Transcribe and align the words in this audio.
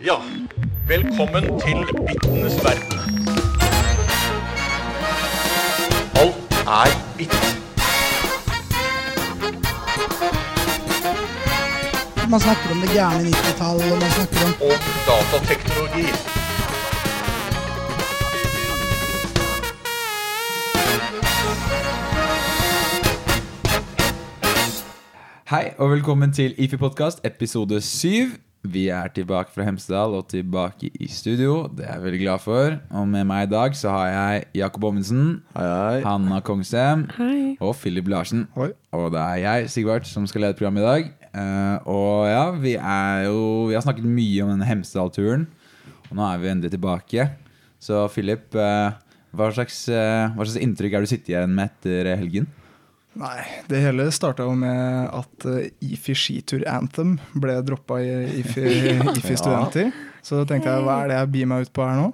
Ja, 0.00 0.14
velkommen 0.88 1.44
til 1.44 1.76
bittenes 2.06 2.56
verden. 2.64 2.98
Alt 6.14 6.54
er 6.66 6.90
bitt. 7.18 7.36
Man 12.30 12.40
snakker 12.40 12.70
om 12.74 12.80
det 12.80 12.90
gærne 12.90 13.28
90-tallet, 13.28 13.92
og 13.92 13.98
man 14.02 14.10
snakker 14.10 14.38
om 14.46 14.54
Og 14.68 14.76
datateknologi. 15.08 16.06
Hei 25.50 25.70
og 25.78 25.90
velkommen 25.90 26.32
til 26.32 26.54
IFI 26.58 26.76
Podcast, 26.76 27.20
episode 27.24 27.80
7. 27.80 28.08
Vi 28.64 28.86
er 28.88 29.10
tilbake 29.12 29.52
fra 29.52 29.66
Hemsedal 29.66 30.14
og 30.16 30.30
tilbake 30.32 30.88
i 30.88 31.06
studio. 31.12 31.66
Det 31.68 31.84
er 31.84 31.98
jeg 31.98 32.04
veldig 32.06 32.20
glad 32.22 32.40
for. 32.40 32.76
Og 32.96 33.10
med 33.12 33.26
meg 33.28 33.44
i 33.44 33.50
dag 33.52 33.74
så 33.76 33.92
har 33.92 34.06
jeg 34.08 34.46
Jakob 34.62 34.86
Ommensen, 34.88 35.42
Hei, 35.52 35.66
hei. 35.68 35.98
Hanna 36.06 36.38
Kongsem 36.40 37.04
Hei. 37.18 37.58
og 37.60 37.74
Philip 37.76 38.08
Larsen. 38.08 38.46
Hei. 38.56 38.70
Og 38.96 39.10
det 39.12 39.20
er 39.20 39.42
jeg, 39.42 39.68
Sigvart, 39.74 40.08
som 40.08 40.24
skal 40.26 40.46
lede 40.46 40.56
programmet 40.56 40.80
i 40.80 40.88
dag. 40.88 41.12
Uh, 41.34 41.76
og 41.92 42.24
ja, 42.30 42.44
vi 42.56 42.76
er 42.78 43.24
jo 43.26 43.66
Vi 43.68 43.74
har 43.74 43.82
snakket 43.84 44.06
mye 44.06 44.44
om 44.44 44.52
denne 44.54 44.68
Hemsedal-turen, 44.68 45.48
og 46.08 46.16
nå 46.16 46.24
er 46.30 46.40
vi 46.40 46.52
endelig 46.54 46.72
tilbake. 46.72 47.28
Så 47.82 48.06
Philip, 48.14 48.48
uh, 48.56 48.96
hva, 49.34 49.52
slags, 49.52 49.82
uh, 49.92 50.32
hva 50.32 50.46
slags 50.46 50.62
inntrykk 50.64 50.96
er 50.96 51.04
du 51.04 51.10
sitter 51.10 51.36
igjen 51.36 51.58
med 51.58 51.68
etter 51.68 52.14
helgen? 52.16 52.48
Nei, 53.14 53.44
det 53.70 53.78
hele 53.78 54.08
starta 54.14 54.42
jo 54.46 54.54
med 54.58 55.08
at 55.14 55.44
eh, 55.46 55.68
IFI 55.86 56.14
skitur 56.18 56.64
Anthem 56.70 57.12
ble 57.38 57.60
droppa 57.66 58.00
i 58.02 58.08
IFI, 58.40 58.64
IFI 59.20 59.36
studenter. 59.38 59.92
Så 60.24 60.40
da 60.40 60.44
tenkte 60.50 60.72
jeg 60.72 60.82
hva 60.86 60.94
er 61.04 61.08
det 61.12 61.18
jeg 61.20 61.32
bier 61.36 61.48
meg 61.50 61.58
ut 61.68 61.72
på 61.76 61.82
her 61.86 61.96
nå? 62.00 62.08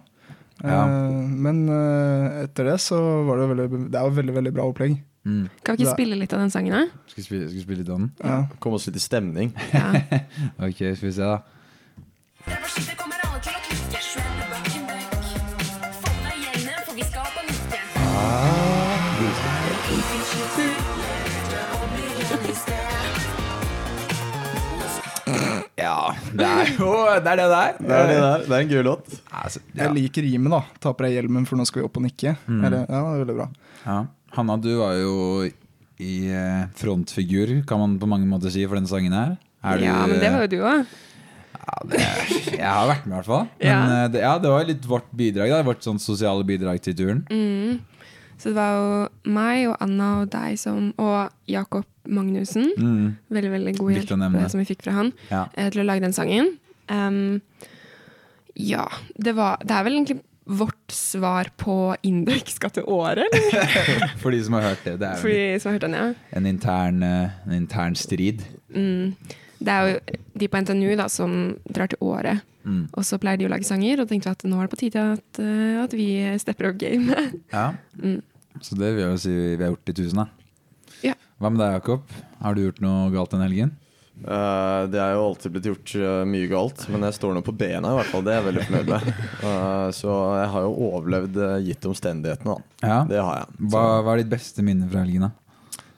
Ja. 0.61 0.83
Eh, 0.85 1.21
men 1.47 1.57
eh, 1.73 2.43
etter 2.45 2.63
det 2.73 2.79
så 2.85 2.99
var 3.25 3.35
det 3.41 3.45
jo 3.47 3.51
veldig 3.55 3.69
Det 3.87 3.97
er 3.97 4.05
jo 4.05 4.13
veldig, 4.19 4.35
veldig 4.41 4.55
bra 4.59 4.65
opplegg. 4.69 4.95
Mm. 5.25 5.45
Kan 5.65 5.73
vi 5.77 5.81
ikke 5.85 5.97
spille 5.97 6.17
litt 6.21 6.33
av 6.37 6.41
den 6.45 6.53
sangen, 6.53 6.73
da? 6.77 6.83
Skal 7.09 7.21
vi 7.23 7.27
spille, 7.29 7.45
skal 7.49 7.59
vi 7.61 7.65
spille 7.65 7.81
litt 7.83 7.93
av 7.93 7.99
den? 8.03 8.11
Ja. 8.21 8.39
Kom 8.61 8.73
oss 8.77 8.87
litt 8.89 9.01
i 9.01 9.05
stemning. 9.05 9.49
Ja. 9.73 9.89
Ok, 10.69 10.77
skal 10.77 11.09
vi 11.09 11.15
se, 11.17 11.25
da. 11.25 11.39
Fra 12.45 12.57
det 26.41 26.49
er 26.51 26.71
jo 26.77 26.91
det 27.25 27.31
er 27.33 27.41
det 27.41 27.49
der. 27.53 27.75
Det 27.81 27.97
er 27.97 28.09
det 28.11 28.17
der. 28.25 28.45
Det 28.47 28.55
er 28.57 28.65
en 28.65 28.73
gøy 28.75 28.83
låt. 28.87 29.11
Altså, 29.43 29.61
ja. 29.75 29.83
Jeg 29.85 29.95
liker 29.99 30.27
rimet, 30.27 30.55
da. 30.57 30.63
Ta 30.83 30.93
på 30.97 31.05
deg 31.07 31.15
hjelmen, 31.19 31.47
for 31.49 31.61
nå 31.61 31.67
skal 31.69 31.83
vi 31.83 31.89
opp 31.91 32.01
og 32.01 32.07
nikke. 32.09 32.35
Mm. 32.49 32.65
Eller, 32.69 32.87
ja, 32.89 33.01
det 33.05 33.13
er 33.15 33.21
veldig 33.25 33.37
bra. 33.41 33.49
Ja. 33.85 33.99
Hanna, 34.37 34.57
du 34.63 34.71
var 34.81 34.97
jo 35.01 35.15
i 36.01 36.15
eh, 36.33 36.65
frontfigur, 36.81 37.55
kan 37.69 37.81
man 37.83 37.99
på 38.01 38.09
mange 38.09 38.27
måter 38.31 38.53
si, 38.55 38.63
for 38.67 38.79
denne 38.81 38.89
sangen 38.91 39.13
her. 39.17 39.37
Er 39.61 39.79
du, 39.81 39.85
ja, 39.85 39.99
men 40.09 40.21
det 40.23 40.31
var 40.33 40.45
jo 40.47 40.51
du 40.55 40.59
òg. 40.65 40.93
ja, 41.61 41.75
det, 41.91 42.01
Jeg 42.57 42.65
har 42.65 42.87
vært 42.89 43.05
med, 43.07 43.13
i 43.13 43.19
hvert 43.19 43.29
fall. 43.29 43.47
Men 43.61 43.69
Ja. 43.69 43.81
eh, 44.05 44.09
det, 44.15 44.23
ja, 44.25 44.35
det 44.41 44.53
var 44.55 44.65
litt 44.71 44.87
vårt 44.89 45.11
bidrag. 45.13 45.53
Da, 45.53 45.63
vårt 45.67 45.85
sånn 45.85 46.01
sosiale 46.01 46.47
bidrag 46.49 46.81
til 46.87 46.97
turen. 46.97 47.21
Mm. 47.29 47.81
Så 48.41 48.51
det 48.51 48.57
var 48.57 48.73
jo 48.73 49.33
meg 49.37 49.67
og 49.69 49.77
Anna 49.85 50.11
og 50.23 50.31
deg 50.33 50.57
som, 50.61 50.91
og 50.97 51.29
Jakob 51.51 51.85
Magnussen. 52.09 52.71
Mm. 52.79 53.17
Veldig 53.29 53.53
veldig 53.53 53.75
god 53.77 53.93
hjelp 53.93 54.15
eh, 54.17 54.49
som 54.49 54.63
vi 54.63 54.69
fikk 54.71 54.87
fra 54.87 54.97
han 54.97 55.13
Ja. 55.29 55.45
eh, 55.55 55.69
til 55.71 55.83
å 55.83 55.87
lage 55.87 56.01
den 56.07 56.17
sangen. 56.17 56.55
Um, 56.91 57.41
ja, 58.57 58.87
det 59.15 59.37
var 59.37 59.61
Det 59.63 59.71
er 59.71 59.85
vel 59.87 59.95
egentlig 60.01 60.21
vårt 60.51 60.91
svar 60.91 61.53
på 61.61 61.95
indeksskatt 62.03 62.75
til 62.75 62.89
året, 62.91 63.29
eller? 63.31 64.09
For 64.23 64.35
de 64.35 64.41
som 64.43 64.57
har 64.57 64.65
hørt 64.71 64.83
det. 64.83 64.97
Det 64.99 65.07
er 65.13 65.61
som 65.61 65.71
har 65.71 65.77
hørt 65.77 65.85
den, 65.87 65.95
ja. 65.95 66.09
en 66.35 66.47
intern, 66.49 67.03
eh, 67.07 67.37
en 67.47 67.55
intern 67.55 67.95
strid. 67.95 68.43
Mm. 68.75 69.15
Det 69.61 69.69
er 69.69 69.87
jo 69.87 70.01
de 70.41 70.49
på 70.49 70.63
NTNU 70.65 70.97
da, 70.99 71.07
som 71.13 71.37
drar 71.69 71.93
til 71.93 72.01
året. 72.03 72.41
Mm. 72.65 72.89
Og 72.97 73.05
så 73.07 73.21
pleier 73.21 73.39
de 73.39 73.47
å 73.47 73.53
lage 73.53 73.69
sanger, 73.69 74.01
og 74.03 74.09
tenkte 74.11 74.33
at 74.33 74.43
nå 74.49 74.59
er 74.59 74.67
det 74.67 74.73
på 74.75 74.81
tide 74.81 75.05
at, 75.15 75.41
at 75.85 75.95
vi 75.95 76.09
stepper 76.41 76.73
opp 76.73 76.81
gamet. 76.83 77.37
Ja. 77.53 77.69
Mm. 78.01 78.19
Så 78.59 78.77
det 78.79 78.91
vil 78.95 79.05
jeg 79.05 79.13
jo 79.15 79.21
si 79.23 79.37
vi 79.37 79.63
har 79.63 79.71
gjort 79.73 79.93
i 79.93 79.97
tusen, 80.01 80.25
da. 80.25 80.27
Ja. 81.07 81.15
Hva 81.41 81.53
med 81.53 81.63
deg, 81.63 81.79
Jakob? 81.79 82.19
Har 82.43 82.57
du 82.57 82.65
gjort 82.67 82.83
noe 82.85 83.07
galt 83.15 83.33
den 83.37 83.45
helgen? 83.47 83.77
Uh, 84.21 84.85
det 84.93 84.99
er 85.01 85.15
jo 85.17 85.23
alltid 85.31 85.53
blitt 85.55 85.67
gjort 85.71 85.93
uh, 85.97 86.23
mye 86.29 86.49
galt, 86.51 86.83
men 86.93 87.07
jeg 87.07 87.17
står 87.17 87.39
nå 87.39 87.43
på 87.47 87.55
bena 87.57 87.95
i 87.95 87.99
hvert 88.01 88.11
fall. 88.11 88.25
Det 88.27 88.35
er 88.35 88.41
jeg 88.41 88.49
veldig 88.51 88.65
fornøyd 88.67 88.91
med. 88.91 89.07
Uh, 89.41 89.87
så 90.01 90.17
jeg 90.43 90.51
har 90.55 90.67
jo 90.67 90.75
overlevd 90.91 91.39
uh, 91.41 91.55
gitt 91.65 91.89
omstendighetene, 91.89 92.57
da. 92.57 92.75
Ja. 92.85 92.99
Det 93.09 93.23
har 93.25 93.39
jeg. 93.41 93.69
Hva, 93.73 93.85
hva 94.05 94.13
er 94.13 94.23
ditt 94.23 94.35
beste 94.35 94.67
minne 94.67 94.91
fra 94.91 95.05
helgen, 95.07 95.31
da? 95.31 95.37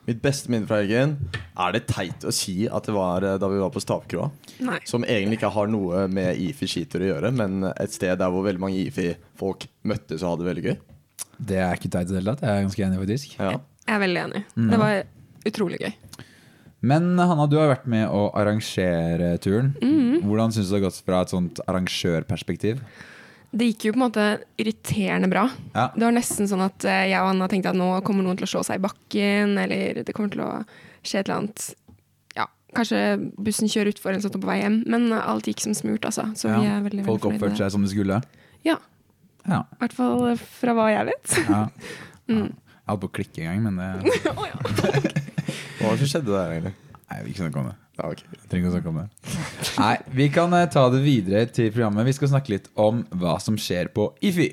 mitt 0.03 0.19
beste 0.19 0.51
minne 0.51 0.67
fra 0.67 0.81
helgen 0.81 1.13
er 1.31 1.75
det 1.77 1.85
teit 1.87 2.25
å 2.27 2.33
si 2.35 2.65
at 2.67 2.89
det 2.89 2.95
var 2.97 3.23
da 3.23 3.49
vi 3.49 3.61
var 3.63 3.71
på 3.71 3.81
Stavkroa. 3.83 4.25
Nei. 4.67 4.81
Som 4.89 5.07
egentlig 5.07 5.39
ikke 5.39 5.53
har 5.55 5.71
noe 5.71 6.09
med 6.11 6.41
IFI 6.43 6.69
skitur 6.71 7.05
å 7.05 7.11
gjøre, 7.13 7.31
men 7.39 7.69
et 7.71 7.95
sted 7.95 8.19
der 8.19 8.33
hvor 8.33 8.43
veldig 8.47 8.63
mange 8.65 8.81
IFI-folk 8.83 9.69
møttes 9.87 10.25
og 10.25 10.33
hadde 10.33 10.43
det 10.43 10.51
veldig 10.51 10.65
gøy. 10.67 10.77
Det 11.39 11.61
er 11.63 11.79
ikke 11.79 11.91
teit 11.93 12.09
i 12.09 12.13
det 12.13 12.21
hele 12.21 12.35
tatt. 12.35 12.45
Jeg 12.47 12.59
er 12.59 12.67
ganske 12.67 12.87
enig, 12.87 13.01
faktisk. 13.03 13.37
Ja. 13.39 13.55
Jeg 13.87 13.97
er 13.97 14.03
veldig 14.03 14.23
enig. 14.27 14.45
Mm. 14.57 14.69
Det 14.71 14.83
var 14.83 14.99
utrolig 15.53 15.81
gøy. 15.83 15.95
Men 16.83 17.13
Hanna, 17.19 17.47
du 17.47 17.57
har 17.61 17.71
vært 17.71 17.87
med 17.91 18.11
å 18.11 18.27
arrangere 18.35 19.37
turen. 19.43 19.71
Mm. 19.79 20.23
Hvordan 20.27 20.55
syns 20.55 20.67
du 20.69 20.75
det 20.75 20.81
har 20.81 20.87
gått 20.89 21.03
fra 21.07 21.23
et 21.23 21.33
sånt 21.35 21.63
arrangørperspektiv? 21.71 22.83
Det 23.53 23.69
gikk 23.69 23.85
jo 23.87 23.93
på 23.93 24.01
en 24.01 24.05
måte 24.07 24.27
irriterende 24.61 25.29
bra. 25.29 25.45
Ja. 25.77 25.91
Det 25.95 26.07
var 26.07 26.15
nesten 26.17 26.49
sånn 26.49 26.65
at 26.65 26.87
eh, 26.89 27.11
jeg 27.13 27.21
og 27.21 27.35
Anna 27.35 27.49
tenkte 27.53 27.71
at 27.75 27.79
nå 27.79 27.91
kommer 28.07 28.25
noen 28.25 28.39
til 28.41 28.49
å 28.49 28.53
slå 28.55 28.63
seg 28.67 28.81
i 28.81 28.85
bakken, 28.87 29.59
eller 29.61 30.01
det 30.03 30.15
kommer 30.17 30.33
til 30.33 30.43
å 30.47 30.51
skje 31.05 31.21
et 31.21 31.27
eller 31.27 31.37
annet 31.43 31.67
Ja, 32.39 32.47
kanskje 32.79 33.03
bussen 33.37 33.69
kjører 33.69 33.93
utfor 33.93 34.15
eller 34.15 34.25
sånt 34.25 34.41
på 34.41 34.49
vei 34.49 34.63
hjem. 34.63 34.81
Men 34.89 35.13
alt 35.21 35.51
gikk 35.51 35.61
som 35.63 35.77
smurt, 35.77 36.09
altså. 36.09 36.31
Så 36.33 36.49
vi 36.49 36.65
er 36.65 36.81
veldig, 36.81 37.05
veldig 37.05 37.11
Folk 37.13 37.29
oppførte 37.29 37.61
seg 37.61 37.77
som 37.77 37.85
de 37.85 37.93
skulle? 37.93 38.23
Ja, 38.65 38.79
Ja. 39.49 39.65
i 39.67 39.81
hvert 39.83 39.95
fall 39.97 40.37
fra 40.39 40.75
hva 40.79 40.89
jeg 40.93 41.13
vet. 41.13 41.39
ja. 41.49 41.67
Mm. 42.31 42.53
Jeg 42.55 42.87
holdt 42.87 43.01
på 43.03 43.09
å 43.09 43.13
klikke 43.17 43.43
en 43.43 43.49
gang, 43.49 43.63
men 43.65 43.79
det 43.81 44.31
oh. 44.31 44.45
Hva 45.81 45.89
var 45.89 45.97
det 45.99 46.05
som 46.05 46.11
skjedde 46.13 46.31
der, 46.31 46.53
egentlig? 46.55 46.73
Nei, 47.11 47.17
vi 47.25 47.33
ikke 47.33 47.43
snakke 47.43 47.59
om 47.61 47.67
det. 47.67 47.75
Ja, 47.99 48.07
okay. 48.09 48.39
Trenger 48.49 48.63
ikke 48.63 48.71
å 48.71 48.75
snakke 48.77 48.93
om 48.93 49.01
det. 49.01 49.07
Nei, 49.83 49.97
Vi 50.21 50.29
kan 50.33 50.55
eh, 50.57 50.69
ta 50.73 50.85
det 50.95 51.03
videre 51.05 51.43
til 51.53 51.73
programmet. 51.75 52.07
Vi 52.09 52.15
skal 52.17 52.31
snakke 52.31 52.55
litt 52.55 52.71
om 52.81 53.03
hva 53.21 53.35
som 53.43 53.59
skjer 53.61 53.91
på 53.93 54.07
IFI. 54.25 54.49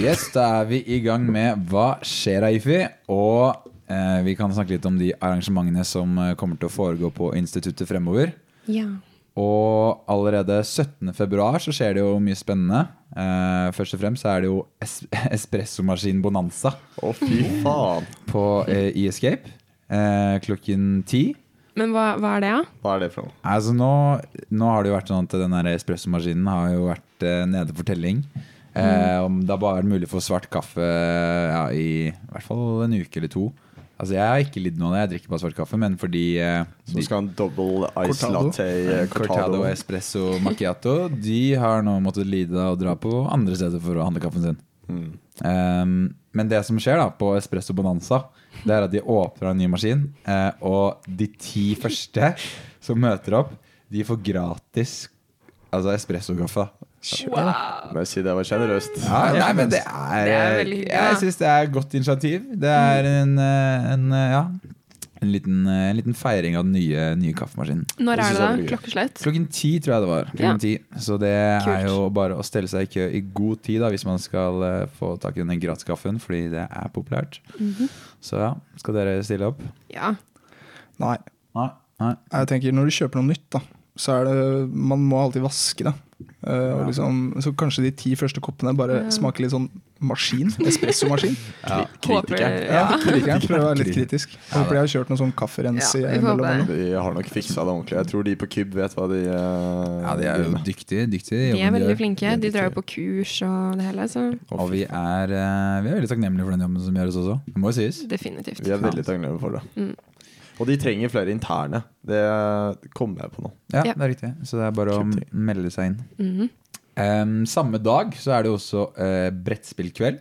Yes, 0.00 0.30
da 0.32 0.46
er 0.62 0.68
vi 0.70 0.78
i 0.88 1.00
gang 1.04 1.26
med 1.30 1.66
Hva 1.70 1.98
skjer 2.06 2.46
av 2.46 2.54
IFI? 2.56 2.78
Og 3.12 3.68
eh, 3.90 4.20
vi 4.24 4.34
kan 4.38 4.52
snakke 4.54 4.76
litt 4.76 4.86
om 4.88 4.96
de 5.00 5.10
arrangementene 5.18 5.84
som 5.86 6.14
eh, 6.22 6.32
kommer 6.40 6.56
til 6.60 6.70
å 6.70 6.72
foregå 6.72 7.10
på 7.14 7.32
instituttet 7.40 7.88
fremover. 7.90 8.34
ja. 8.70 8.88
Og 9.40 10.00
allerede 10.10 10.56
17. 10.66 11.12
februar 11.16 11.62
så 11.62 11.70
skjer 11.72 11.94
det 11.96 12.02
jo 12.02 12.16
mye 12.20 12.36
spennende. 12.36 12.80
Eh, 13.14 13.68
først 13.76 13.94
og 13.94 14.00
fremst 14.02 14.24
så 14.24 14.32
er 14.32 14.42
det 14.42 14.48
jo 14.50 14.56
es 14.82 14.96
espressomaskin 15.36 16.18
Bonanza 16.24 16.72
Å, 16.98 17.12
fy 17.16 17.38
faen. 17.62 18.08
på 18.28 18.42
eh, 18.68 18.88
E-Escape 18.90 19.52
eh, 19.86 20.34
klokken 20.44 20.88
ti. 21.08 21.22
Men 21.78 21.94
hva, 21.94 22.08
hva 22.20 22.34
er 22.40 22.44
det, 22.44 22.50
da? 22.58 22.80
Hva 22.82 22.96
er 22.98 23.04
det 23.06 23.10
for 23.14 23.28
noe? 23.30 23.36
Altså 23.54 23.72
nå, 23.78 23.92
nå 24.50 24.72
har 24.74 24.82
det 24.84 24.90
jo 24.90 24.98
vært 24.98 25.12
sånn 25.14 25.30
at 25.30 25.38
den 25.46 25.56
espressomaskinen 25.76 26.50
har 26.50 26.74
jo 26.74 26.88
vært 26.90 27.26
eh, 27.30 27.44
nede 27.54 27.78
for 27.78 27.86
telling. 27.88 28.24
Eh, 28.70 29.18
om 29.24 29.40
det 29.42 29.56
bare 29.58 29.80
er 29.82 29.88
mulig 29.88 30.06
å 30.06 30.12
få 30.12 30.22
svart 30.22 30.46
kaffe 30.52 30.84
ja, 30.84 31.64
i, 31.74 32.06
i 32.10 32.30
hvert 32.30 32.46
fall 32.46 32.84
en 32.86 32.94
uke 33.00 33.18
eller 33.20 33.32
to. 33.32 33.48
Altså 34.00 34.14
Jeg 34.16 34.24
har 34.24 34.40
ikke 34.40 34.62
lidd 34.64 34.78
noe 34.80 34.88
av 34.88 34.94
det, 34.94 35.00
jeg 35.00 35.10
drikker 35.14 35.32
bare 35.34 35.42
svart 35.42 35.56
kaffe, 35.58 35.78
men 35.80 35.96
fordi 36.00 36.24
eh, 36.40 36.62
Så 36.88 37.02
skal 37.04 37.18
ha 37.18 37.24
en 37.26 37.32
double 37.36 37.90
ice 37.90 38.14
Cortado. 38.14 38.46
latte 38.46 38.64
eh, 38.64 39.02
Cortado 39.12 39.34
cortado. 39.34 39.64
Espresso 39.68 40.22
Macchiato 40.40 40.94
De 41.12 41.40
har 41.60 41.84
nå 41.84 41.98
måttet 42.04 42.30
lide 42.30 42.56
av 42.56 42.78
å 42.78 42.80
dra 42.80 42.94
på 42.96 43.12
andre 43.28 43.58
steder 43.60 43.82
for 43.84 44.00
å 44.00 44.06
handle 44.06 44.22
kaffen 44.24 44.46
sin. 44.46 44.60
Mm. 44.90 45.10
Um, 45.44 45.92
men 46.36 46.48
det 46.50 46.62
som 46.66 46.78
skjer 46.80 46.98
da 47.00 47.10
på 47.12 47.34
Espresso 47.36 47.76
Bonanza, 47.76 48.22
det 48.64 48.72
er 48.74 48.86
at 48.86 48.92
de 48.92 49.02
åpner 49.02 49.50
en 49.50 49.60
ny 49.60 49.68
maskin, 49.72 50.08
eh, 50.24 50.50
og 50.64 51.04
de 51.04 51.28
ti 51.40 51.70
første 51.80 52.32
som 52.80 53.00
møter 53.00 53.36
opp, 53.40 53.52
de 53.90 54.04
får 54.06 54.20
gratis 54.24 54.94
altså 55.74 55.92
espressokaffe. 55.94 56.66
Må 57.00 58.02
jeg 58.02 58.08
si 58.10 58.20
det 58.24 58.32
var 58.36 58.44
sjenerøst. 58.44 58.98
Ja, 59.06 59.20
nei, 59.32 59.52
men 59.56 59.70
det 59.72 59.80
er, 59.80 60.24
Det 60.26 60.34
er 60.36 60.58
veldig 60.58 60.76
hyggelig, 60.82 60.90
Jeg 60.98 61.20
syns 61.22 61.38
det 61.40 61.46
er 61.48 61.62
et 61.64 61.72
godt 61.72 61.94
initiativ. 61.96 62.42
Det 62.60 62.74
er 62.76 63.08
en, 63.22 63.38
eh, 63.40 63.86
en 63.94 64.12
eh, 64.12 64.26
ja, 64.34 64.42
En 65.22 65.28
liten, 65.32 65.66
eh, 65.68 65.86
en 65.90 65.96
liten 65.96 66.14
feiring 66.16 66.56
av 66.56 66.64
den 66.64 66.72
nye, 66.76 67.06
nye 67.20 67.32
kaffemaskinen. 67.36 67.86
Når 68.00 68.12
er 68.24 68.36
det 68.36 68.40
da? 68.40 68.50
Klokkeslett? 68.70 69.18
Klokken 69.20 69.46
ti, 69.52 69.72
tror 69.80 69.94
jeg 69.94 70.04
det 70.04 70.10
var. 70.10 70.30
Ja. 70.40 70.52
ti. 70.60 70.74
Så 70.96 71.18
det 71.20 71.32
er 71.32 71.86
jo 71.88 72.08
bare 72.16 72.36
å 72.40 72.44
stelle 72.44 72.68
seg 72.72 72.86
i 72.88 72.92
kø 72.94 73.08
i 73.16 73.20
god 73.20 73.60
tid 73.64 73.80
da, 73.84 73.90
hvis 73.92 74.04
man 74.08 74.20
skal 74.20 74.62
eh, 74.68 74.86
få 75.00 75.14
tak 75.20 75.36
i 75.36 75.42
denne 75.44 75.58
gratiskaffen, 75.60 76.20
fordi 76.20 76.50
det 76.52 76.66
er 76.68 76.88
populært. 76.92 77.40
Mhm. 77.58 77.88
Så 78.20 78.40
ja, 78.40 78.54
skal 78.80 78.96
dere 78.96 79.18
stille 79.24 79.48
opp? 79.52 79.60
Ja. 79.92 80.14
Nei. 81.00 81.16
Nei. 81.56 81.68
Nei. 82.00 82.14
Jeg 82.32 82.48
tenker 82.48 82.72
Når 82.76 82.88
du 82.88 82.96
kjøper 82.96 83.20
noe 83.20 83.28
nytt, 83.32 83.44
da, 83.52 83.60
så 83.96 84.20
er 84.20 84.24
det 84.28 84.68
Man 84.72 85.00
må 85.08 85.18
alltid 85.20 85.42
vaske 85.44 85.84
det. 85.88 85.92
Eh, 86.40 86.72
og 86.78 86.86
liksom, 86.88 87.34
så 87.44 87.52
kanskje 87.56 87.82
de 87.84 87.90
ti 87.92 88.14
første 88.16 88.40
koppene 88.40 88.72
bare 88.76 89.02
Ja. 89.04 89.10
smaker 89.12 89.44
litt 89.44 89.52
sånn 89.52 89.68
maskin. 90.00 90.48
Espressomaskin. 90.64 91.34
Ja. 91.68 91.84
Håper 92.06 92.38
Ja, 92.40 92.48
ja. 92.64 93.36
prøver 93.44 93.60
å 93.60 93.66
være 93.74 93.78
litt 93.82 93.90
kritisk. 93.92 94.32
Ja, 94.48 94.62
Håper 94.62 94.72
de 94.72 94.80
har 94.80 94.88
kjørt 94.88 95.10
noe 95.12 95.18
sånn 95.20 95.32
kafferens 95.36 95.90
Ja. 96.00 96.08
De 96.16 96.94
har 96.96 97.12
nok 97.14 97.28
fiksa 97.28 97.60
det 97.64 97.72
ordentlig. 97.74 97.96
Jeg 97.98 98.06
tror 98.08 98.24
de 98.24 98.34
på 98.40 98.48
KYB 98.54 98.74
vet 98.80 98.94
hva 98.96 99.08
de 99.12 99.20
uh, 99.28 100.00
ja, 100.06 100.16
de 100.16 100.24
er 100.30 100.44
jo 100.44 100.50
med. 100.54 100.64
dyktige. 100.64 101.04
dyktige 101.12 101.52
De 101.52 101.60
er 101.60 101.70
veldig 101.76 101.96
flinke. 102.00 102.32
De 102.40 102.50
drar 102.54 102.70
jo 102.70 102.76
på 102.80 102.86
kurs 102.94 103.34
og 103.44 103.76
det 103.76 103.84
hele, 103.90 104.08
så 104.08 104.24
Og 104.56 104.70
vi 104.72 104.84
er, 104.88 105.34
uh, 105.36 105.82
vi 105.84 105.92
er 105.92 105.98
veldig 106.00 106.08
takknemlige 106.14 106.48
for 106.48 106.56
den 106.56 106.64
jobben 106.64 106.80
som 106.88 106.94
gjøres 107.02 107.20
også. 107.20 107.36
Det 107.46 107.56
må 107.60 107.68
jo 107.74 107.76
sies. 107.80 108.00
definitivt. 108.08 108.64
Vi 108.64 108.72
er 108.72 108.78
veldig 108.80 109.04
takknemlige 109.04 109.40
for 109.40 109.58
det. 109.58 109.62
Mm. 109.76 109.92
Og 110.60 110.68
de 110.68 110.76
trenger 110.80 111.08
flere 111.12 111.32
interne. 111.32 111.82
Det 112.04 112.20
kommer 112.96 113.24
jeg 113.24 113.34
på 113.34 113.44
nå. 113.46 113.52
Ja, 113.72 113.84
det 113.88 113.96
er 113.96 114.12
riktig. 114.12 114.32
Så 114.44 114.60
det 114.60 114.66
er 114.66 114.74
bare 114.76 114.98
å 115.00 115.04
melde 115.32 115.70
seg 115.72 115.92
inn. 115.92 116.00
Mm 116.20 116.32
-hmm. 116.36 116.50
um, 117.22 117.46
samme 117.46 117.78
dag 117.78 118.12
så 118.14 118.32
er 118.36 118.42
det 118.42 118.52
også 118.52 118.90
uh, 118.92 119.30
brettspillkveld. 119.30 120.20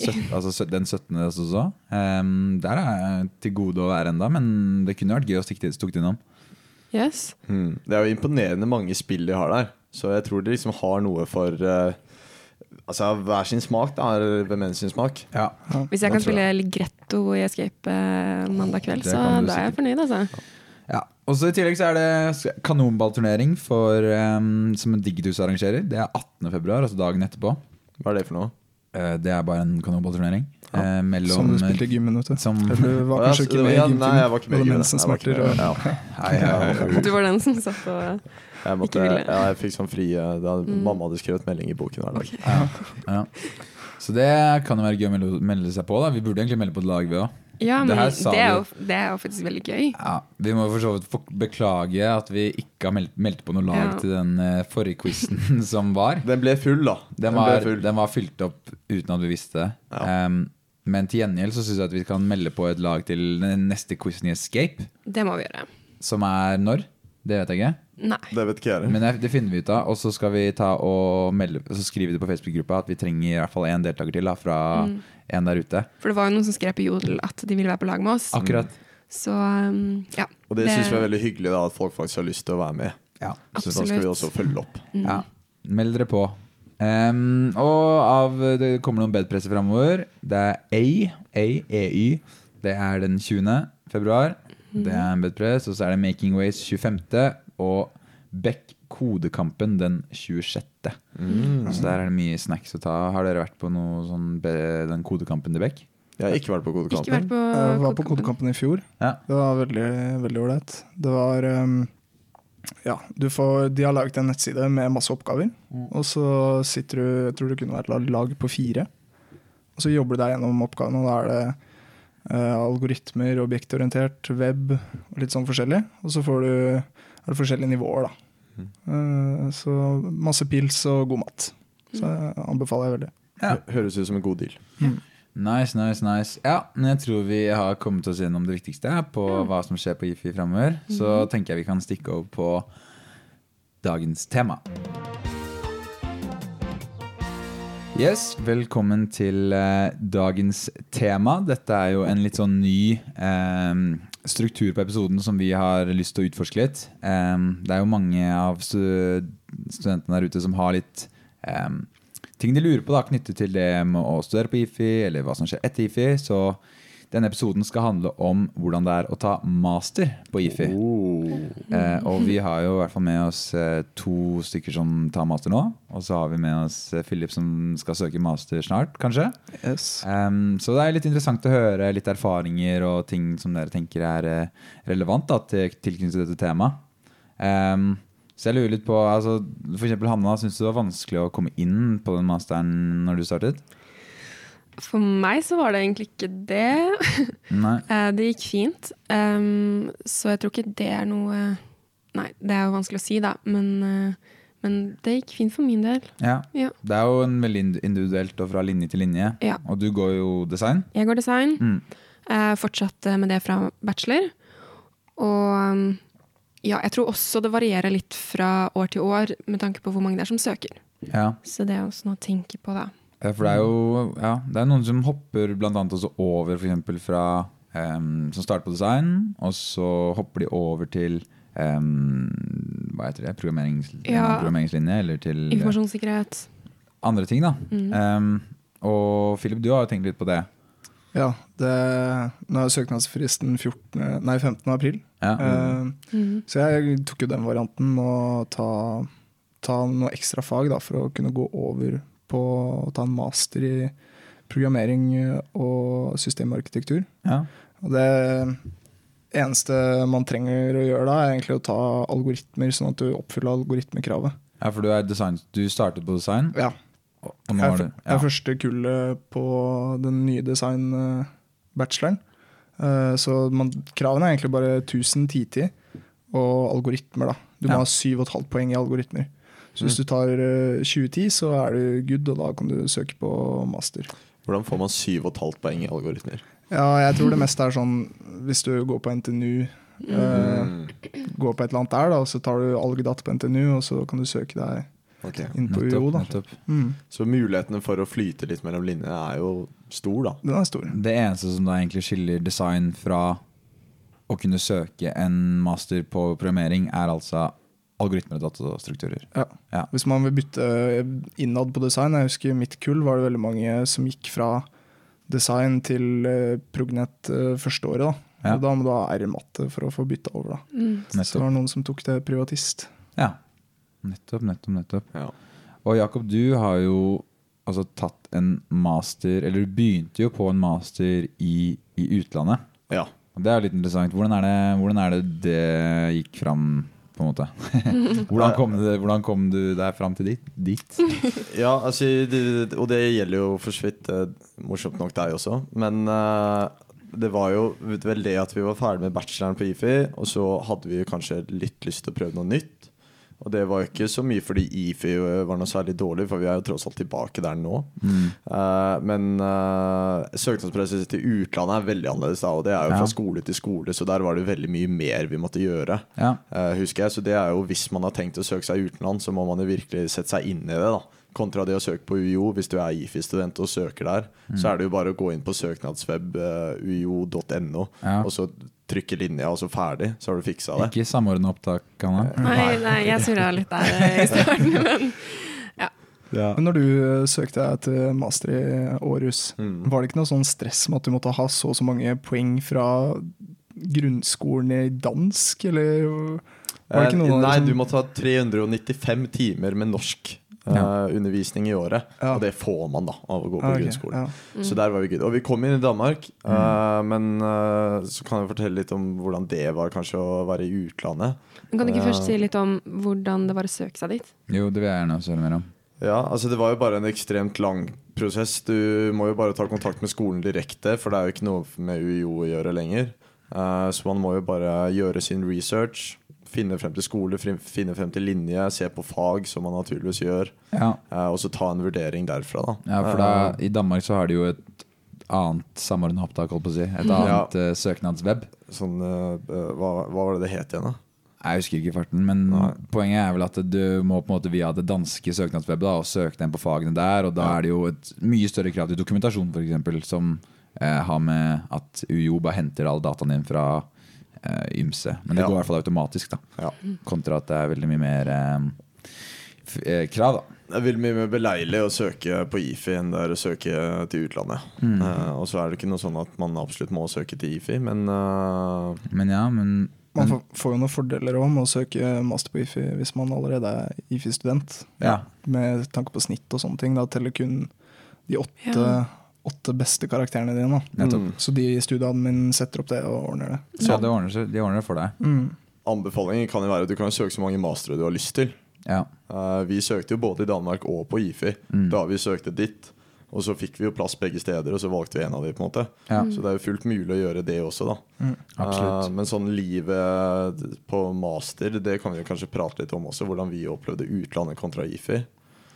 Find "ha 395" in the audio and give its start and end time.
397.96-399.26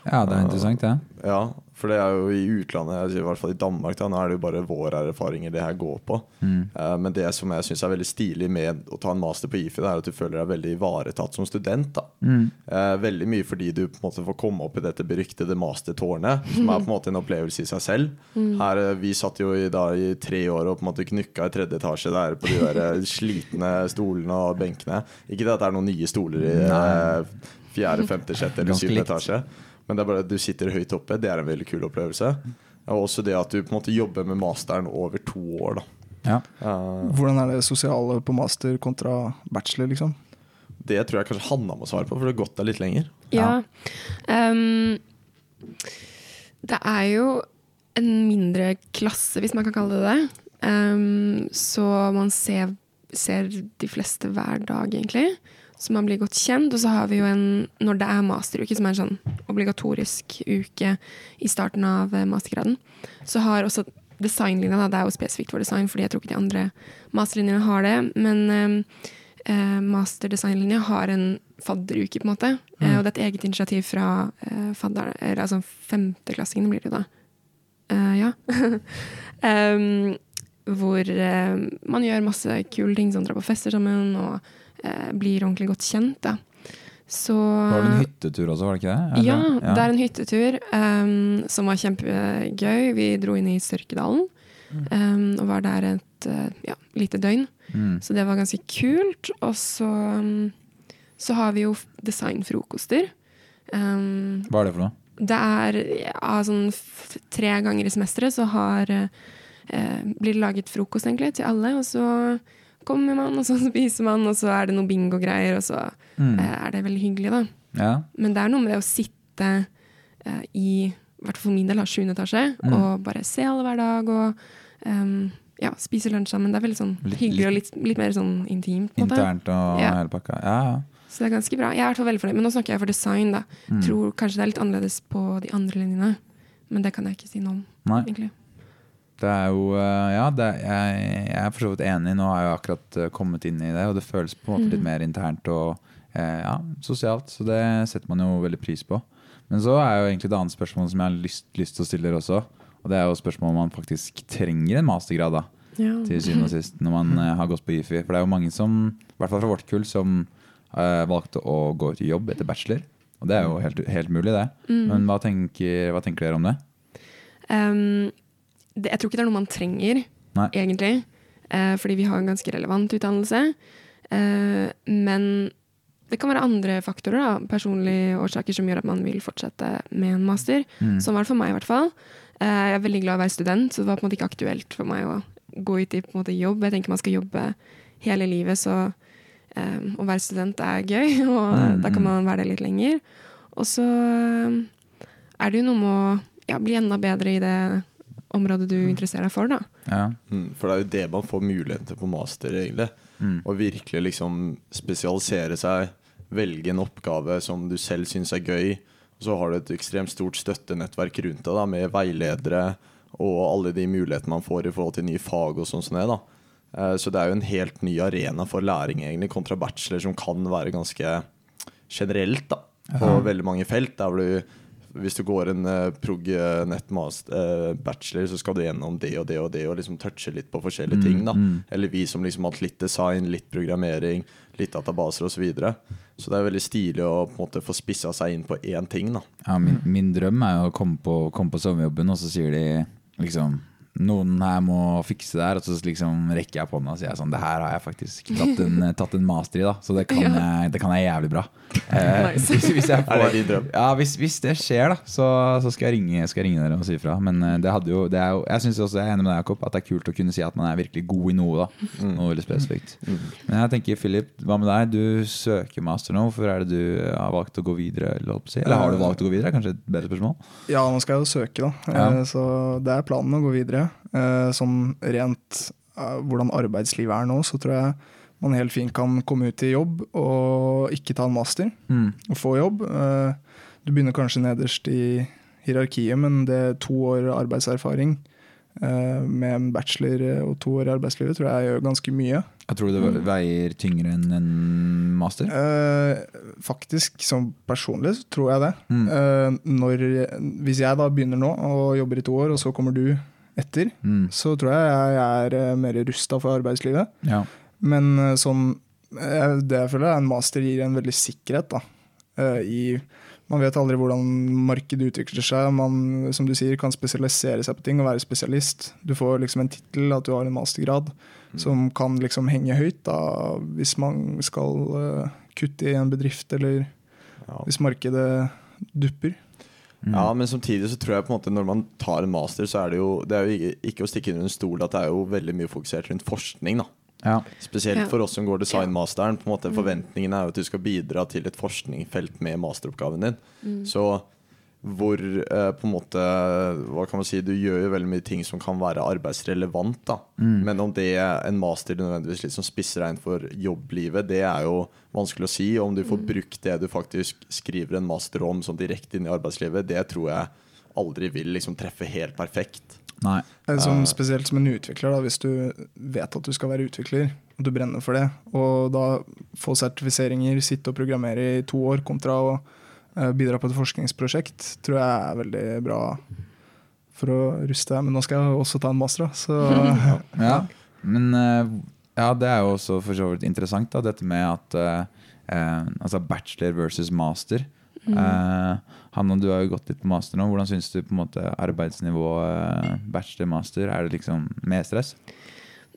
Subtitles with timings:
[0.05, 0.99] Ja, det er interessant, det.
[1.27, 1.41] Ja,
[1.79, 4.37] for det er jo i utlandet, i hvert fall i Danmark, da, nå er det
[4.39, 6.17] jo bare våre erfaringer det her går på.
[6.41, 6.71] Mm.
[6.75, 9.61] Eh, men det som jeg syns er veldig stilig med å ta en master på
[9.61, 11.93] IFI, det er at du føler deg veldig ivaretatt som student.
[11.95, 12.51] da Mm.
[12.67, 16.49] Eh, veldig mye fordi du på en måte får komme opp i dette beryktede mastertårnet,
[16.57, 18.11] som er på en måte en opplevelse i seg selv.
[18.35, 21.47] Her, eh, Vi satt jo i, da, i tre år og på en måte knukka
[21.47, 25.05] i tredje etasje der på de der slitne stolene og benkene.
[25.31, 26.59] Ikke det at det er noen nye stoler i
[27.79, 29.43] fjerde, femte, sjette eller syvende etasje,
[29.89, 31.17] men det er bare at du sitter høyt oppe.
[31.17, 32.35] Det er en veldig kul opplevelse.
[32.89, 35.81] Og også det at du på en måte jobber med masteren over to år.
[35.81, 35.85] da
[36.29, 36.39] Ja.
[36.61, 40.15] Uh, Hvordan er det sosiale på master kontra bachelor, liksom?
[40.89, 43.09] Det tror jeg kanskje Hanna må svare på, for det har gått der litt lenger.
[43.35, 43.63] Ja.
[44.29, 44.99] Um,
[46.69, 47.29] det er jo
[47.99, 50.45] en mindre klasse, hvis man kan kalle det det.
[50.69, 52.75] Um, så man ser,
[53.13, 55.37] ser de fleste hver dag, egentlig.
[55.79, 56.75] Så man blir godt kjent.
[56.75, 60.41] Og så har vi jo en, når det er masteruke, som er en sånn obligatorisk
[60.47, 60.97] uke
[61.39, 62.77] i starten av eh, mastergraden,
[63.29, 63.87] så har også
[64.19, 66.65] designlinja, det er jo spesifikt for design, fordi jeg tror ikke de andre
[67.15, 68.79] masterlinjene har det, men ehm,
[69.47, 71.27] eh, masterdesignlinja har en
[71.63, 72.51] fadderuke, på en måte.
[72.81, 74.09] Eh, og det er et eget initiativ fra
[74.47, 77.05] eh, fadder, eller altså femteklassingene blir det da.
[77.89, 78.33] Uh, ja.
[79.73, 80.17] um,
[80.77, 81.55] hvor uh,
[81.89, 84.43] man gjør masse kule ting, som drar på fester sammen og
[84.85, 86.21] eh, blir ordentlig godt kjent.
[86.25, 86.37] Da.
[87.09, 89.23] Så Var det en hyttetur også, var det ikke det?
[89.25, 91.13] ja, ja, det er en hyttetur um,
[91.49, 92.91] som var kjempegøy.
[92.99, 94.27] Vi dro inn i Sørkedalen
[94.93, 97.47] um, og var der et eh, ja, lite døgn.
[97.73, 97.97] Mm.
[98.05, 99.33] Så det var ganske kult.
[99.41, 100.53] Og så, um,
[101.17, 101.73] så har vi jo
[102.05, 103.09] designfrokoster.
[103.73, 104.95] Hva er det for noe?
[105.19, 106.69] det er ja, sånn
[107.35, 109.09] tre ganger i semesteret så har uh,
[110.19, 112.05] blir det laget frokost egentlig til alle, og så
[112.89, 116.39] kommer man, og så spiser man, og så er det noe bingo-greier, og så Mm.
[116.41, 117.43] eh, er det veldig hyggelig, da.
[117.79, 117.91] Ja.
[118.19, 119.67] Men det er noe med det å sitte
[120.27, 122.09] eh, i, i hvert fall for min del, har 7.
[122.11, 122.73] etasje, Mm.
[122.75, 124.35] og bare se alle hver dag, og
[124.87, 125.31] um,
[125.63, 126.53] ja, spise lunsj sammen.
[126.53, 128.91] Det er veldig sånn Litt- hyggelig og litt, litt mer sånn intimt.
[128.95, 129.07] på.
[129.07, 129.95] Internt og Ja.
[129.95, 130.41] hele pakka.
[130.43, 130.81] Ja, ja.
[131.09, 131.71] Så det er ganske bra.
[131.73, 132.35] Jeg er i hvert fall veldig fornøyd.
[132.35, 133.43] Men nå snakker jeg for design, da.
[133.71, 133.83] Mm.
[133.83, 136.17] Tror kanskje det er litt annerledes på de andre linjene.
[136.71, 138.03] Men det kan jeg ikke si noe om, Nei.
[138.05, 138.31] egentlig.
[139.19, 142.15] Det er jo eh, Ja, det, jeg, jeg er for så vidt enig.
[142.19, 144.59] Nå har jeg jo akkurat eh, kommet inn i det, og det føles på en
[144.59, 145.75] måte litt mer internt og
[146.15, 147.33] eh, ja, sosialt.
[147.35, 147.61] Så det
[147.91, 149.01] setter man jo veldig pris på.
[149.49, 151.89] Men så er jo egentlig det andre spørsmålet som jeg har lyst, lyst til å
[151.89, 152.43] stille dere også.
[152.85, 155.45] Og det er jo spørsmålet om man faktisk trenger en mastergrad, da.
[155.79, 155.95] Ja.
[156.07, 158.03] Til syvende og sist, når man har gått på IFI.
[158.03, 160.21] For det er jo mange som, i hvert fall fra vårt kull, som
[160.75, 162.85] eh, valgte å gå ut i jobb etter bachelor.
[163.19, 164.47] Og det er jo helt, helt mulig, det.
[164.71, 166.55] Men hva tenker, hva tenker dere om det?
[167.51, 168.11] Em,
[168.79, 170.03] det, jeg tror ikke det er noe man trenger,
[170.39, 170.49] Nei.
[170.55, 170.95] egentlig.
[171.51, 173.43] Eh, fordi vi har en ganske relevant utdannelse.
[174.15, 175.25] Eh, men
[176.09, 180.15] det kan være andre faktorer, da, personlige årsaker, som gjør at man vil fortsette med
[180.17, 180.65] en master.
[180.81, 180.97] Mm.
[181.05, 181.91] Sånn var det for meg, i hvert fall.
[182.41, 184.19] Eh, jeg er veldig glad i å være student, så det var på en måte
[184.19, 185.19] ikke aktuelt for meg å
[185.59, 186.65] gå ut i måte, jobb.
[186.65, 187.45] Jeg tenker man skal jobbe
[188.05, 188.77] hele livet, så
[189.59, 192.09] eh, å være student er gøy, og Mm, da kan mm.
[192.09, 193.01] man være det litt lenger.
[193.59, 195.05] Og så eh,
[195.39, 197.59] er det jo noe med å ja, bli enda bedre i det
[198.35, 199.59] området du interesserer deg for, da.
[199.89, 200.13] Ja.
[200.31, 202.89] Mm, for det er jo det man får muligheten til på master, egentlig.
[203.19, 203.39] Mm.
[203.45, 204.37] Å virkelig liksom
[204.75, 205.89] spesialisere seg,
[206.29, 208.75] velge en oppgave som du selv syns er gøy.
[209.19, 212.65] Og så har du et ekstremt stort støttenettverk rundt deg, da, med veiledere
[213.19, 216.05] og alle de mulighetene man får i forhold til nye fag og sånn som det.
[216.07, 216.19] da.
[216.77, 220.15] Eh, Så det er jo en helt ny arena for læring, egentlig, kontra bachelor, som
[220.15, 221.23] kan være ganske
[221.89, 222.61] generelt da,
[223.01, 223.97] på veldig mange felt.
[223.97, 224.43] Der hvor du
[224.97, 229.27] hvis du går en uh, prog eh, uh, bachelor, så skal du gjennom det og
[229.29, 231.25] det og det, og liksom touche litt på forskjellige ting.
[231.27, 231.65] da mm.
[231.71, 234.25] Eller vi som liksom har hatt litt design, litt programmering,
[234.59, 235.39] litt databaser osv.
[235.39, 235.75] Så, videre.
[236.17, 238.89] så det er veldig stilig å på en måte få spissa seg inn på én
[238.91, 239.13] ting.
[239.15, 242.33] da Ja, min, min drøm er jo å komme på, komme på sommerjobben, og så
[242.33, 242.65] sier de
[243.23, 243.61] liksom
[243.99, 247.17] noen her må fikse det her, og så liksom rekker jeg på hånda og sier
[247.19, 250.05] sånn Det her har jeg faktisk tatt en, tatt en master i, da, så det
[250.11, 251.45] kan, jeg, det kan jeg jævlig bra.
[251.93, 252.53] Eh, Nice.
[252.53, 253.25] hvis, hvis jeg får,
[253.73, 255.27] ja, hvis, hvis det skjer, da, så,
[255.65, 257.17] så skal, jeg ringe, skal jeg ringe dere og si ifra.
[257.23, 259.33] Men eh, det hadde jo, det er jo, jeg synes også, jeg er enig med
[259.33, 261.37] deg, Jakob, at det er kult å kunne si at man er virkelig god i
[261.39, 261.67] noe.
[261.67, 262.97] da Noe veldig spesifikt.
[263.09, 264.95] Men jeg tenker, Philip, hva med deg?
[264.95, 266.27] Du søker master nå.
[266.29, 268.15] Hvorfor er det du har valgt å gå videre?
[268.21, 269.53] Eller, eller har du valgt å gå videre?
[269.55, 270.35] Kanskje et bedre spørsmål?
[270.73, 271.95] Ja, nå skal jeg jo søke, da.
[271.95, 272.09] Ja.
[272.21, 272.43] Eh, Så
[272.85, 273.88] det er planen å gå videre.
[274.13, 277.95] Eh, Sånn rent eh, hvordan arbeidslivet er nå, så tror jeg
[278.41, 282.13] man helt fint kan komme ut i jobb og ikke ta en master Mm.
[282.31, 282.83] og få jobb.
[282.87, 283.33] Eh,
[283.85, 285.27] Du begynner kanskje nederst i
[285.65, 288.19] hierarkiet, men det er to år arbeidserfaring
[288.83, 292.43] eh, med en bachelor og to år i arbeidslivet tror jeg gjør ganske mye.
[292.69, 294.49] Jeg tror det veier tyngre enn en
[295.19, 295.49] master.
[295.49, 296.21] Eh,
[296.63, 298.73] faktisk, som personlig, så tror jeg det.
[298.93, 299.07] Mm.
[299.09, 300.05] Eh, når,
[300.67, 303.17] hvis jeg da begynner nå og jobber i to år, og så kommer du
[303.59, 304.29] etter, Mm.
[304.31, 307.09] så tror jeg jeg er eh, mer rusta for arbeidslivet.
[307.27, 307.45] Ja.
[307.81, 308.77] Men eh, sånn
[309.19, 311.69] eh, Det jeg føler er en master gir en veldig sikkerhet.
[311.75, 311.81] da.
[312.63, 313.01] I,
[313.51, 314.21] man vet aldri hvordan
[314.69, 315.73] markedet utvikler seg.
[315.75, 318.93] Man som du sier, kan spesialisere seg på ting og være spesialist.
[319.03, 321.11] Du får liksom en tittel, at du har en mastergrad,
[321.59, 323.17] som kan liksom henge høyt da,
[323.75, 326.87] hvis man skal kutte i en bedrift, eller
[327.49, 327.59] Ja.
[327.67, 328.51] hvis markedet
[328.95, 329.35] dupper.
[330.07, 332.85] Ja, men samtidig så tror jeg på en måte når man tar en master, så
[332.85, 335.11] er det jo Det er jo ikke, å stikke under en stol at det er
[335.11, 336.87] jo veldig mye fokusert rundt forskning, da.
[337.27, 337.41] Ja.
[337.59, 339.41] Spesielt for oss som går designmasteren.
[339.41, 343.27] På en måte Forventningen er jo at du skal bidra til et forskningsfelt med masteroppgaven
[343.27, 343.41] din.
[343.91, 344.05] Så
[344.79, 346.23] hvor eh, på en måte
[346.95, 349.99] Hva kan man si Du gjør jo veldig mye ting som kan være arbeidsrelevant.
[350.07, 354.45] da Men om det er en master nødvendigvis liksom spisser deg inn for jobblivet, det
[354.47, 354.87] er jo
[355.17, 355.69] vanskelig å si.
[355.79, 359.27] Og om du får brukt det du faktisk skriver en master om sånn direkte inn
[359.27, 360.49] i arbeidslivet, det tror jeg
[360.99, 363.01] aldri vil liksom treffe helt perfekt.
[363.27, 363.43] Nei.
[363.67, 365.51] Eh, Som, spesielt som en utvikler, da, hvis du
[365.95, 369.07] vet at du skal være utvikler, og du brenner for det, og da
[369.59, 372.77] få sertifiseringer, sitte og programmere i to år kontra å eh,
[373.39, 376.03] bidra på et forskningsprosjekt, tror jeg er veldig bra
[377.19, 378.07] for å ruste deg.
[378.07, 379.57] Men nå skal jeg også ta en master, da, så
[380.51, 380.59] Ja,
[381.03, 381.73] men eh,
[382.19, 385.91] ja, det er jo også for så vidt interessant, da, dette med at eh, eh,
[386.01, 387.67] Altså bachelor versus master.
[388.09, 390.47] Eh, Hanna, du har jo gått litt på master nå.
[390.51, 393.91] Hvordan syns du på en måte arbeidsnivået bachelor-master?
[393.93, 395.15] Er det liksom mer stress?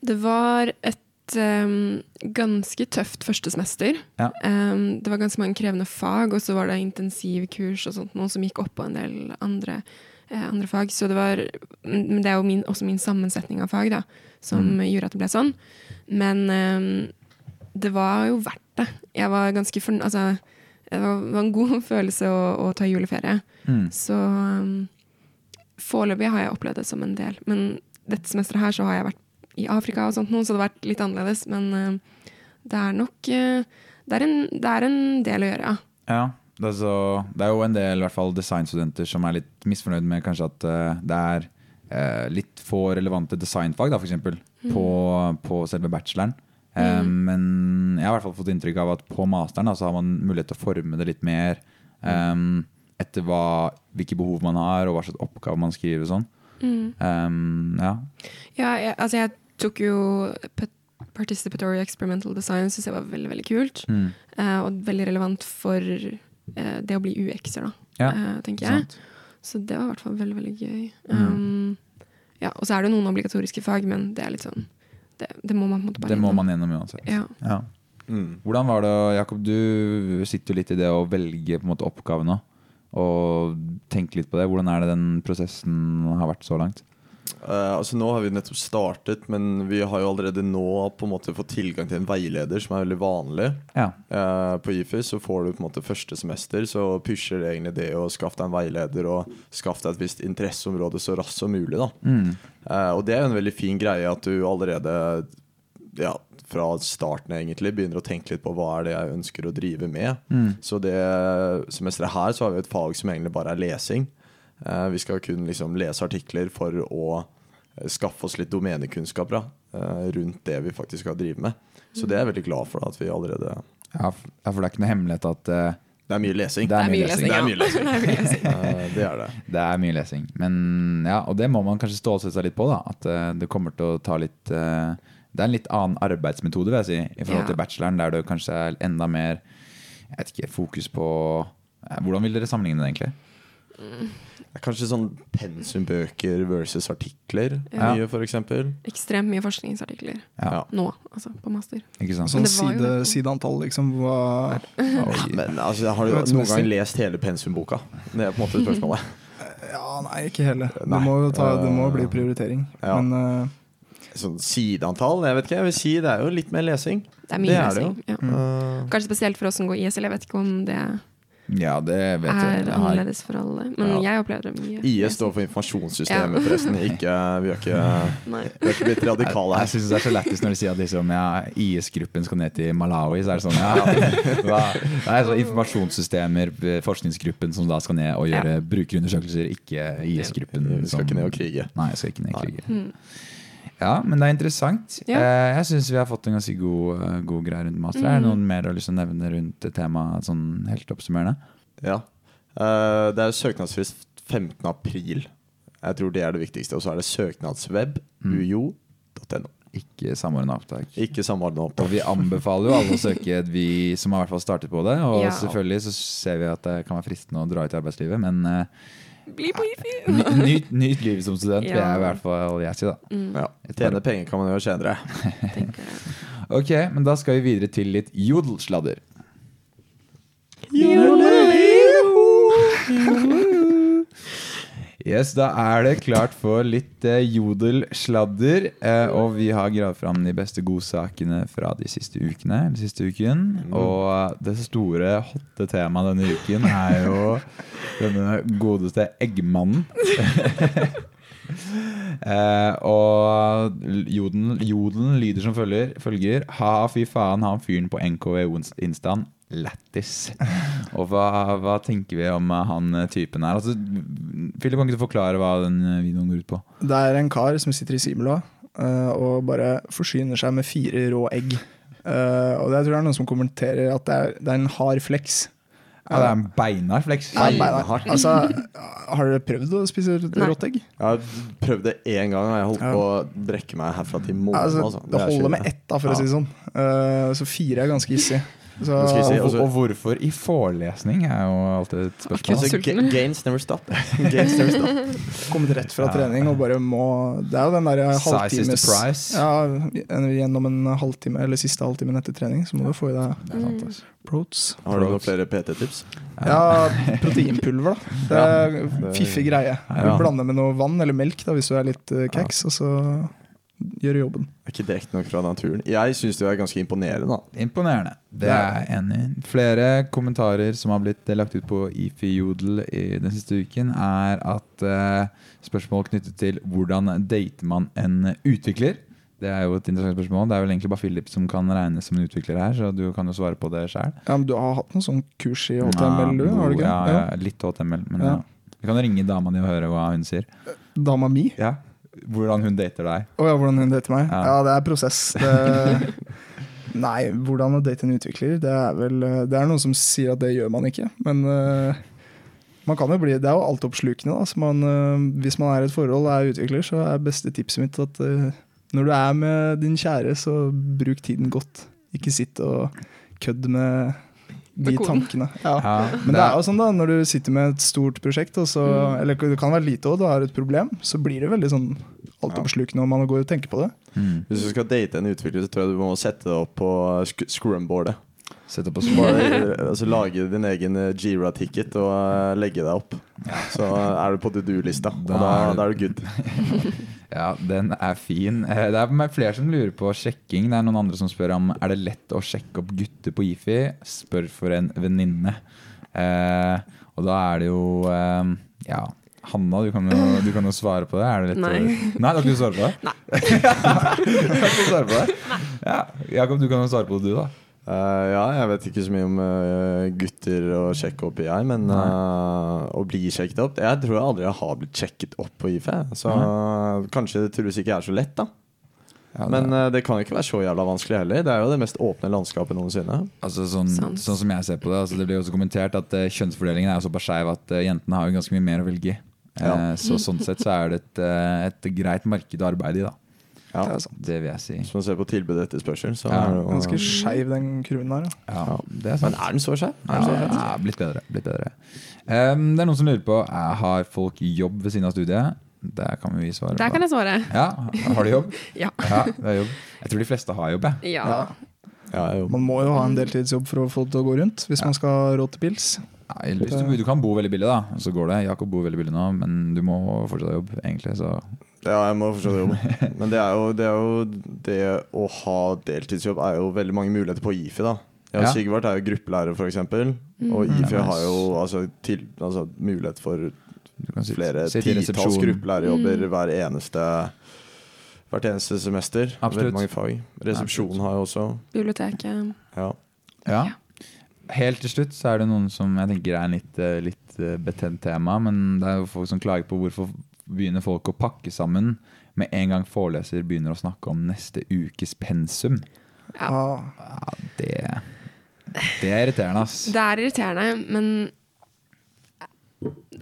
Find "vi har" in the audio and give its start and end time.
89.70-90.04, 177.44-177.58, 178.26-178.76, 195.92-196.06, 239.38-239.72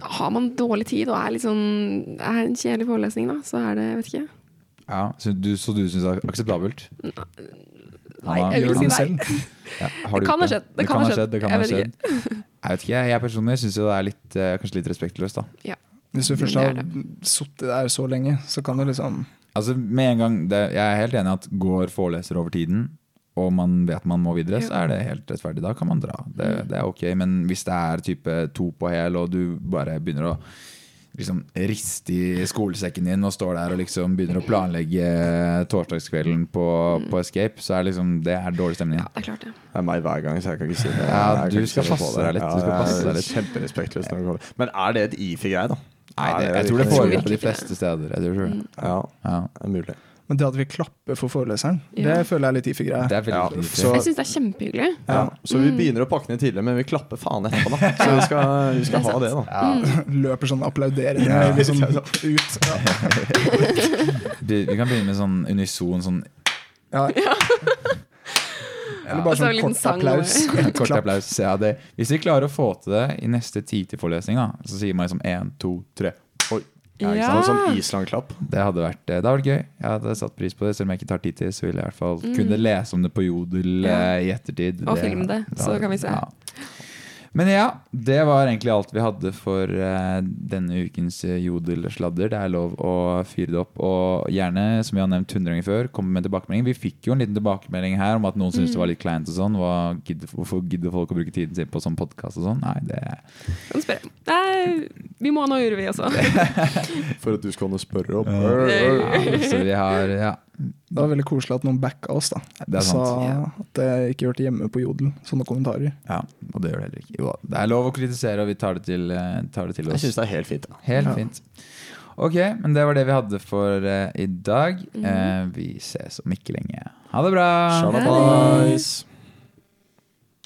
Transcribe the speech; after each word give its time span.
har 0.00 0.30
man 0.30 0.52
dårlig 0.56 0.86
tid 0.88 1.10
og 1.10 1.18
er 1.18 1.34
litt 1.34 1.42
sånn 1.44 2.16
er 2.16 2.44
en 2.46 2.54
kjedelig 2.56 2.86
forelesning, 2.88 3.26
da, 3.28 3.40
så 3.44 3.58
er 3.70 3.74
det 3.76 3.86
Jeg 3.88 3.96
vet 3.98 4.12
ikke. 4.12 4.26
Ja, 4.90 5.02
så 5.22 5.32
du, 5.34 5.50
så 5.60 5.74
du 5.76 5.82
syns 5.88 6.02
det 6.06 6.12
er 6.14 6.30
akseptabelt? 6.30 6.86
Nei, 8.20 8.38
jeg 8.54 8.68
vil 8.68 8.78
si 8.80 8.88
nei. 8.90 9.36
Ja, 9.80 9.88
Det 10.12 10.26
kan 10.26 10.42
ha 10.42 10.48
skjedd, 10.50 10.64
det 10.76 10.86
kan 10.86 11.02
ha 11.04 11.10
skjedd. 11.10 11.30
Det 11.32 11.42
Jeg 11.42 11.60
vet 11.62 11.74
ikke. 11.74 12.40
Jeg 12.60 12.72
vet 12.74 12.82
ikke, 12.84 13.04
jeg 13.10 13.22
personlig 13.22 13.58
syns 13.62 13.78
det 13.80 13.92
er 13.96 14.02
litt, 14.08 14.26
eh, 14.36 14.56
kanskje 14.60 14.80
litt 14.80 14.90
respektløst. 14.92 15.40
da 15.40 15.76
Hvis 16.16 16.30
du 16.30 16.36
først 16.40 16.58
har 16.58 16.80
sittet 17.22 17.68
der 17.68 17.90
så 17.92 18.06
lenge, 18.10 18.38
så 18.50 18.64
kan 18.66 18.80
du 18.80 18.84
liksom 18.88 19.24
Altså 19.58 19.74
med 19.74 20.12
en 20.12 20.18
gang 20.18 20.34
det, 20.50 20.58
Jeg 20.76 20.78
er 20.78 21.00
helt 21.00 21.14
enig 21.18 21.30
i 21.30 21.38
at 21.40 21.46
går 21.58 21.90
foreleser 21.90 22.38
over 22.38 22.50
tiden, 22.54 22.84
og 23.38 23.52
man 23.52 23.84
vet 23.88 24.04
man 24.06 24.22
må 24.22 24.34
videre, 24.36 24.60
så 24.62 24.82
er 24.82 24.90
det 24.90 24.98
helt 25.06 25.30
rettferdig. 25.30 25.62
Da 25.64 25.72
kan 25.74 25.88
man 25.90 26.02
dra. 26.02 26.14
Det, 26.26 26.68
det 26.70 26.76
er 26.78 26.86
ok. 26.86 27.02
Men 27.18 27.44
hvis 27.48 27.64
det 27.66 27.74
er 27.74 28.04
type 28.04 28.36
to 28.54 28.70
på 28.78 28.90
hel, 28.92 29.16
og 29.16 29.30
du 29.32 29.56
bare 29.58 29.98
begynner 29.98 30.32
å 30.32 30.36
liksom 31.18 31.40
riste 31.68 32.14
i 32.14 32.46
skolesekken 32.46 33.08
din 33.10 33.26
og 33.26 33.32
står 33.34 33.56
der 33.58 33.74
og 33.74 33.80
liksom 33.80 34.14
begynner 34.18 34.38
å 34.40 34.44
planlegge 34.46 35.06
torsdagskvelden 35.72 36.44
på, 36.54 36.66
på 37.10 37.20
Escape, 37.20 37.62
så 37.62 37.78
er 37.78 37.88
liksom 37.88 38.20
det 38.26 38.36
er 38.38 38.54
dårlig 38.56 38.78
stemning. 38.78 39.02
Det 39.02 39.22
er 39.22 39.26
klart 39.30 39.46
det. 39.46 39.54
Det 39.54 39.80
er 39.82 39.86
meg 39.90 40.04
hver 40.06 40.26
gang, 40.26 40.38
så 40.42 40.54
jeg 40.54 40.60
kan 40.62 40.70
ikke 40.70 40.82
si 40.84 40.92
det. 40.94 41.08
Ja, 41.10 41.24
du 41.50 41.60
skal 41.66 41.88
passe 41.90 42.10
det. 42.14 42.26
deg 42.26 42.38
litt, 42.38 42.46
du 42.46 42.62
skal 42.62 42.76
passe 42.76 43.00
deg 43.06 43.18
litt. 43.18 43.32
Kjemperespektløs 43.38 44.10
når 44.10 44.20
det 44.20 44.28
kommer 44.28 44.52
Men 44.62 44.74
er 44.86 44.96
det 44.96 45.06
et 45.08 45.18
IFI-greie, 45.30 45.72
da? 45.74 45.80
Nei, 46.20 46.30
det, 46.44 46.52
jeg 46.56 46.68
tror 46.70 46.78
det 46.84 46.86
foregår 46.92 47.22
på 47.26 47.34
de 47.34 47.40
fleste 47.48 47.74
steder. 47.76 48.14
Jeg 48.14 48.22
tror 48.28 48.38
det. 48.46 48.62
Ja, 48.76 48.94
Ja. 49.24 49.40
det 49.58 49.64
er 49.66 49.74
mulig. 49.80 49.96
Men 50.30 50.38
det 50.38 50.46
at 50.46 50.54
vi 50.54 50.64
klapper 50.64 51.16
for 51.18 51.26
foreleseren, 51.32 51.80
Ja. 51.98 52.14
det 52.14 52.26
føler 52.28 52.44
jeg 52.46 52.50
er 52.50 52.56
litt 52.60 52.66
IFI-greie. 52.70 53.08
Det 53.10 53.16
er 53.18 53.30
Ja, 53.32 53.48
så- 53.66 53.94
Jeg 53.96 54.02
syns 54.04 54.14
det 54.14 54.22
er 54.22 54.30
kjempehyggelig. 54.30 54.90
Ja, 55.08 55.24
så 55.44 55.58
vi 55.58 55.70
begynner 55.74 56.04
å 56.04 56.08
pakke 56.08 56.28
ned 56.30 56.38
tidligere, 56.38 56.62
men 56.62 56.76
vi 56.76 56.84
klapper 56.84 57.16
faen 57.18 57.48
etterpå, 57.50 57.70
da. 57.74 57.90
Så 58.04 58.14
vi 58.14 58.20
skal, 58.28 58.74
vi 58.78 58.84
skal 58.84 59.02
Det 59.02 59.10
ha 59.10 59.18
det, 59.18 59.30
da. 59.34 60.04
Løper 60.28 60.46
sånn 60.52 60.62
applauderende 60.62 61.56
liksom, 61.58 61.82
ut. 62.34 62.58
Ja. 62.62 62.76
Vi, 64.40 64.64
vi 64.66 64.76
kan 64.76 64.86
begynne 64.86 65.06
med 65.10 65.16
sånn 65.18 65.46
unison 65.50 66.00
sånn 66.06 66.22
Ja. 66.92 67.08
Eller 69.10 69.22
bare 69.26 69.36
sånn 69.40 69.60
kort 69.60 69.86
applaus. 69.92 70.34
kort 70.80 70.90
applaus. 70.96 71.30
Ja, 71.38 71.56
det. 71.60 71.76
Hvis 71.98 72.10
vi 72.14 72.18
klarer 72.22 72.46
å 72.46 72.52
få 72.52 72.70
til 72.82 72.92
det 72.96 73.06
i 73.22 73.30
neste 73.30 73.62
TITI-forelesning, 73.62 74.36
da, 74.40 74.50
så 74.66 74.78
sier 74.80 74.94
man 74.94 75.08
liksom 75.08 75.22
én, 75.26 75.50
to, 75.58 75.80
tre. 75.98 76.12
Oi. 76.54 76.62
Ja, 77.00 77.14
ikke 77.14 77.16
Ja. 77.16 77.28
sant? 77.40 77.46
Sånn 77.48 77.78
Island-klapp. 77.80 78.32
Det 78.52 78.60
hadde 78.60 78.82
vært, 78.84 78.98
det 79.08 79.14
hadde 79.16 79.30
vært 79.38 79.46
gøy. 79.48 79.60
Jeg 79.80 79.88
hadde 79.88 80.16
satt 80.20 80.34
pris 80.36 80.52
på 80.54 80.66
det. 80.68 80.74
Selv 80.76 80.84
om 80.88 80.92
jeg 80.92 81.00
ikke 81.00 81.08
tar 81.14 81.22
tid 81.24 81.36
til 81.38 81.48
så 81.56 81.64
ville 81.64 81.80
jeg 81.80 81.86
i 81.86 81.88
hvert 81.88 81.96
fall 81.96 82.18
kunne 82.20 82.58
lese 82.60 82.92
om 82.98 83.02
det 83.06 83.12
på 83.16 83.24
Jodel 83.24 83.86
Ja. 83.88 83.94
eh, 84.18 84.26
i 84.26 84.30
ettertid. 84.34 84.82
Og 84.86 84.98
film 85.00 85.26
det, 85.26 85.38
så 85.56 85.78
kan 85.80 85.90
vi 85.90 85.96
se. 86.02 86.12
Men 87.36 87.46
ja, 87.46 87.66
det 87.94 88.18
var 88.26 88.48
egentlig 88.48 88.72
alt 88.74 88.90
vi 88.94 89.02
hadde 89.04 89.30
for 89.36 89.70
uh, 89.70 90.18
denne 90.22 90.86
ukens 90.88 91.22
jodelsladder. 91.24 91.60
Jodel-sladder. 91.60 92.30
Det 92.32 92.38
er 92.38 92.52
lov 92.52 92.74
å 92.80 92.92
fyre 93.28 93.52
det 93.52 93.60
opp. 93.60 93.78
Og 93.82 94.30
gjerne, 94.32 94.82
som 94.86 94.96
vi 94.96 95.02
har 95.02 95.10
nevnt 95.10 95.32
100 95.34 95.52
ganger 95.52 95.66
før, 95.66 95.90
komme 95.94 96.14
med 96.14 96.26
tilbakemelding. 96.26 96.66
Vi 96.70 96.76
fikk 96.78 97.08
jo 97.08 97.14
en 97.14 97.22
liten 97.22 97.36
tilbakemelding 97.36 97.96
her 98.00 98.18
om 98.18 98.28
at 98.28 98.38
noen 98.40 98.54
syntes 98.54 98.74
det 98.74 98.80
var 98.80 98.90
litt 98.90 99.02
kleint 99.02 99.30
og 99.30 99.36
sånn. 99.36 99.58
Hva 99.60 99.72
gidder, 100.06 100.30
hvorfor 100.34 100.62
gidder 100.64 100.94
folk 100.94 101.12
å 101.14 101.18
bruke 101.18 101.34
tiden 101.34 101.56
sin 101.56 101.70
på 101.70 101.82
sånn 101.82 101.98
podkast 101.98 102.40
og 102.40 102.48
sånn? 102.48 102.62
Nei, 102.64 102.76
det 102.90 103.00
Kan 103.70 103.82
du 103.82 103.86
spørre? 103.86 104.12
Nei, 104.30 104.88
vi 105.20 105.34
må 105.34 105.44
ha 105.44 105.50
noe, 105.50 105.72
vi 105.80 105.88
også. 105.90 106.10
For 107.22 107.36
at 107.36 107.44
du 107.44 107.50
skal 107.54 107.68
ha 107.68 107.72
noe 107.74 107.80
å 107.80 107.84
spørre 107.86 108.22
om. 108.22 108.30
ja, 108.70 109.42
Så 109.46 109.64
vi 109.64 109.74
har 109.76 110.16
Ja. 110.20 110.36
Det 110.60 110.98
var 111.00 111.08
veldig 111.12 111.24
koselig 111.24 111.54
at 111.56 111.64
noen 111.64 111.78
backa 111.80 112.12
oss. 112.12 112.28
da 112.34 112.40
Det 112.66 112.80
er 112.80 112.86
sant. 112.86 113.06
Sa 113.06 113.50
at 113.62 113.72
det 113.78 113.88
ikke 114.14 114.26
hørte 114.30 114.44
hjemme 114.44 114.68
på 114.70 114.82
Jodel, 114.82 115.12
sånne 115.24 115.46
kommentarer. 115.48 115.92
Ja, 116.08 116.20
og 116.52 116.60
det 116.60 116.72
gjør 116.72 116.82
det 116.82 116.88
heller 116.88 117.04
ikke. 117.04 117.18
Jo, 117.18 117.34
det 117.48 117.58
er 117.62 117.70
lov 117.72 117.88
å 117.90 117.94
kritisere, 117.96 118.40
og 118.44 118.48
vi 118.50 118.54
tar 118.60 118.74
det 118.80 118.84
til, 118.84 119.10
eh, 119.10 119.40
tar 119.54 119.66
det 119.70 119.76
til 119.76 119.86
Jeg 119.86 119.94
oss. 119.94 120.02
syns 120.04 120.14
det 120.20 120.24
er 120.26 120.32
helt 120.36 120.46
fint. 120.46 120.66
Da. 120.68 120.76
Helt 120.82 121.06
Ja. 121.06 121.14
fint. 121.14 121.40
Ok, 122.20 122.34
men 122.60 122.74
det 122.74 122.84
var 122.84 122.94
det 122.94 123.06
vi 123.06 123.12
hadde 123.12 123.38
for 123.40 123.80
uh, 123.86 124.10
i 124.14 124.26
dag. 124.26 124.76
Eh, 124.94 125.44
vi 125.54 125.78
ses 125.80 126.20
om 126.26 126.30
ikke 126.32 126.52
lenge. 126.52 126.82
Ha 127.12 127.22
det 127.22 127.32
bra! 127.32 127.48
Shalabais. 127.80 129.04